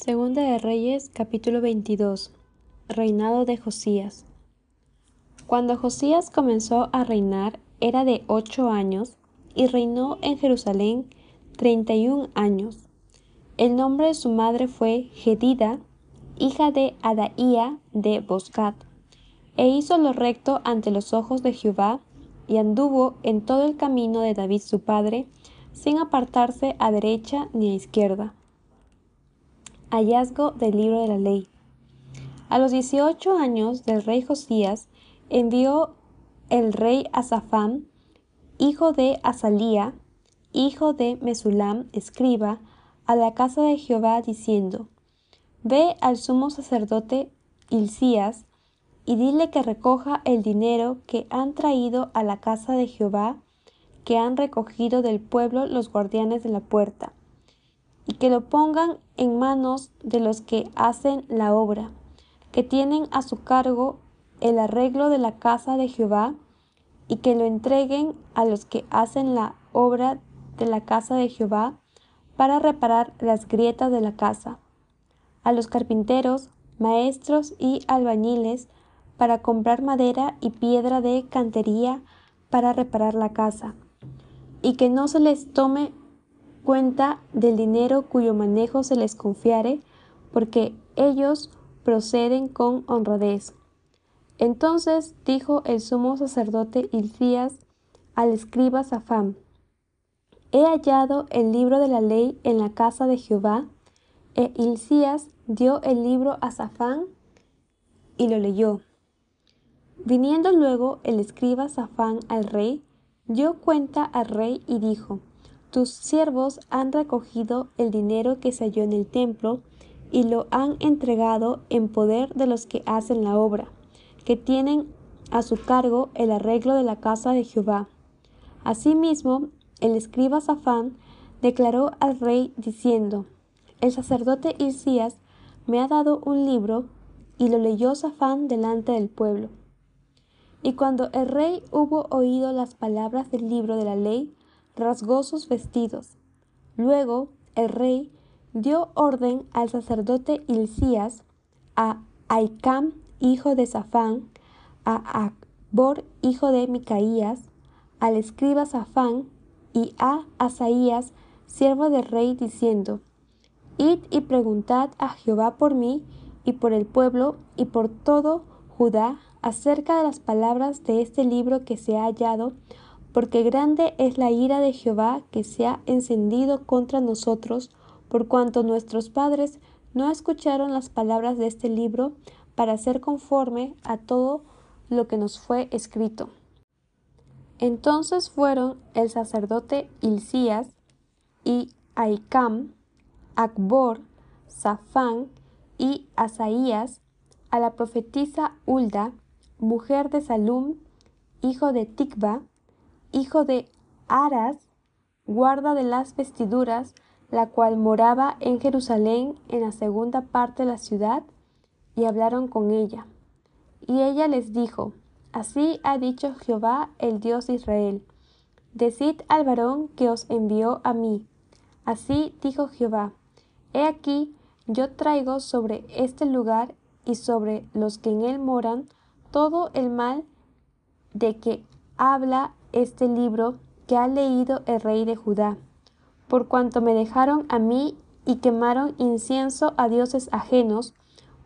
[0.00, 2.30] Segunda de Reyes capítulo 22
[2.86, 4.26] Reinado de Josías
[5.48, 9.18] Cuando Josías comenzó a reinar era de ocho años
[9.56, 11.08] y reinó en Jerusalén
[11.56, 12.88] treinta y un años.
[13.56, 15.80] El nombre de su madre fue Gedida,
[16.38, 18.76] hija de Adaía de Boscat,
[19.56, 21.98] e hizo lo recto ante los ojos de Jehová
[22.46, 25.26] y anduvo en todo el camino de David su padre,
[25.72, 28.32] sin apartarse a derecha ni a izquierda
[29.90, 31.48] Hallazgo del libro de la ley.
[32.50, 34.88] A los 18 años del rey Josías
[35.30, 35.94] envió
[36.50, 37.86] el rey Asafán,
[38.58, 39.94] hijo de Azalía,
[40.52, 42.58] hijo de Mesulam, escriba,
[43.06, 44.88] a la casa de Jehová, diciendo,
[45.62, 47.30] Ve al sumo sacerdote
[47.70, 48.44] Hilcías,
[49.06, 53.36] y dile que recoja el dinero que han traído a la casa de Jehová,
[54.04, 57.12] que han recogido del pueblo los guardianes de la puerta,
[58.08, 61.90] y que lo pongan en manos de los que hacen la obra,
[62.50, 63.98] que tienen a su cargo
[64.40, 66.34] el arreglo de la casa de Jehová,
[67.06, 70.18] y que lo entreguen a los que hacen la obra
[70.56, 71.78] de la casa de Jehová
[72.36, 74.58] para reparar las grietas de la casa,
[75.42, 78.68] a los carpinteros, maestros y albañiles
[79.16, 82.02] para comprar madera y piedra de cantería
[82.50, 83.74] para reparar la casa,
[84.62, 85.92] y que no se les tome
[86.68, 89.80] cuenta del dinero cuyo manejo se les confiare,
[90.34, 91.48] porque ellos
[91.82, 93.54] proceden con honradez.
[94.36, 97.54] Entonces dijo el sumo sacerdote Hilcías
[98.14, 99.34] al escriba Safán,
[100.52, 103.64] He hallado el libro de la ley en la casa de Jehová.
[104.34, 107.06] E Hilcías dio el libro a Safán
[108.18, 108.82] y lo leyó.
[110.04, 112.84] Viniendo luego el escriba Safán al rey,
[113.24, 115.20] dio cuenta al rey y dijo,
[115.70, 119.60] tus siervos han recogido el dinero que se halló en el templo
[120.10, 123.68] y lo han entregado en poder de los que hacen la obra,
[124.24, 124.86] que tienen
[125.30, 127.88] a su cargo el arreglo de la casa de Jehová.
[128.64, 129.48] Asimismo,
[129.80, 130.96] el escriba Safán
[131.42, 133.26] declaró al rey diciendo,
[133.80, 135.18] El sacerdote Hilcías
[135.66, 136.86] me ha dado un libro,
[137.36, 139.48] y lo leyó Safán delante del pueblo.
[140.62, 144.34] Y cuando el rey hubo oído las palabras del libro de la ley,
[144.78, 146.16] rasgó sus vestidos.
[146.76, 148.12] Luego el rey
[148.52, 151.24] dio orden al sacerdote Hilcías,
[151.76, 154.28] a Aicam, hijo de Safán,
[154.84, 157.40] a Akbor, hijo de Micaías,
[158.00, 159.28] al escriba Safán
[159.72, 161.12] y a Asaías,
[161.46, 163.00] siervo del rey, diciendo,
[163.76, 166.04] Id y preguntad a Jehová por mí
[166.44, 168.42] y por el pueblo y por todo
[168.76, 172.52] Judá acerca de las palabras de este libro que se ha hallado,
[173.12, 177.70] porque grande es la ira de Jehová que se ha encendido contra nosotros,
[178.08, 179.58] por cuanto nuestros padres
[179.94, 182.12] no escucharon las palabras de este libro
[182.54, 184.42] para hacer conforme a todo
[184.88, 186.30] lo que nos fue escrito.
[187.58, 190.68] Entonces fueron el sacerdote Hilcías
[191.44, 192.72] y Aicam,
[193.34, 194.00] Akbor,
[194.46, 195.28] Safán
[195.78, 197.00] y Asaías
[197.50, 199.12] a la profetisa Hulda,
[199.58, 200.76] mujer de Salum,
[201.40, 202.42] hijo de Tikba,
[203.12, 203.68] hijo de
[204.08, 204.56] Aras,
[205.26, 206.94] guarda de las vestiduras,
[207.30, 211.22] la cual moraba en Jerusalén en la segunda parte de la ciudad,
[211.94, 213.06] y hablaron con ella.
[213.86, 214.92] Y ella les dijo,
[215.32, 218.06] Así ha dicho Jehová el Dios de Israel,
[218.72, 221.26] Decid al varón que os envió a mí.
[221.84, 223.12] Así dijo Jehová,
[223.72, 224.34] He aquí,
[224.66, 226.74] yo traigo sobre este lugar
[227.04, 228.88] y sobre los que en él moran
[229.30, 230.24] todo el mal
[231.14, 231.64] de que
[231.96, 233.56] habla este libro
[233.86, 235.56] que ha leído el rey de Judá,
[236.28, 237.96] por cuanto me dejaron a mí
[238.26, 240.94] y quemaron incienso a dioses ajenos,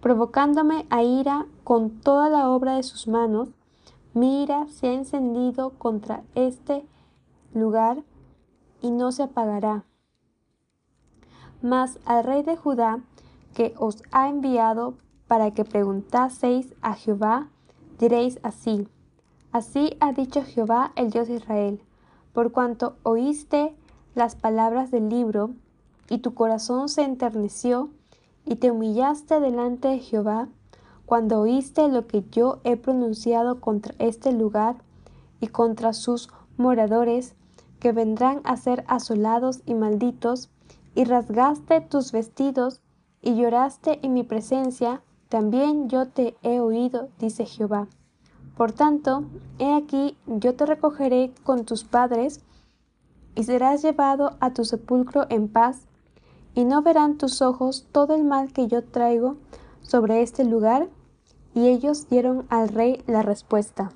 [0.00, 3.50] provocándome a ira con toda la obra de sus manos,
[4.14, 6.84] mi ira se ha encendido contra este
[7.54, 8.02] lugar
[8.80, 9.84] y no se apagará.
[11.62, 12.98] Mas al rey de Judá,
[13.54, 14.94] que os ha enviado
[15.28, 17.48] para que preguntaseis a Jehová,
[17.98, 18.88] diréis así,
[19.52, 21.82] Así ha dicho Jehová, el Dios de Israel,
[22.32, 23.76] por cuanto oíste
[24.14, 25.50] las palabras del libro,
[26.08, 27.90] y tu corazón se enterneció,
[28.46, 30.48] y te humillaste delante de Jehová,
[31.04, 34.76] cuando oíste lo que yo he pronunciado contra este lugar
[35.38, 37.34] y contra sus moradores,
[37.78, 40.48] que vendrán a ser asolados y malditos,
[40.94, 42.80] y rasgaste tus vestidos,
[43.20, 47.86] y lloraste en mi presencia, también yo te he oído, dice Jehová.
[48.56, 49.24] Por tanto,
[49.58, 52.40] he aquí yo te recogeré con tus padres,
[53.34, 55.86] y serás llevado a tu sepulcro en paz,
[56.54, 59.36] ¿Y no verán tus ojos todo el mal que yo traigo
[59.80, 60.88] sobre este lugar?
[61.54, 63.92] Y ellos dieron al rey la respuesta.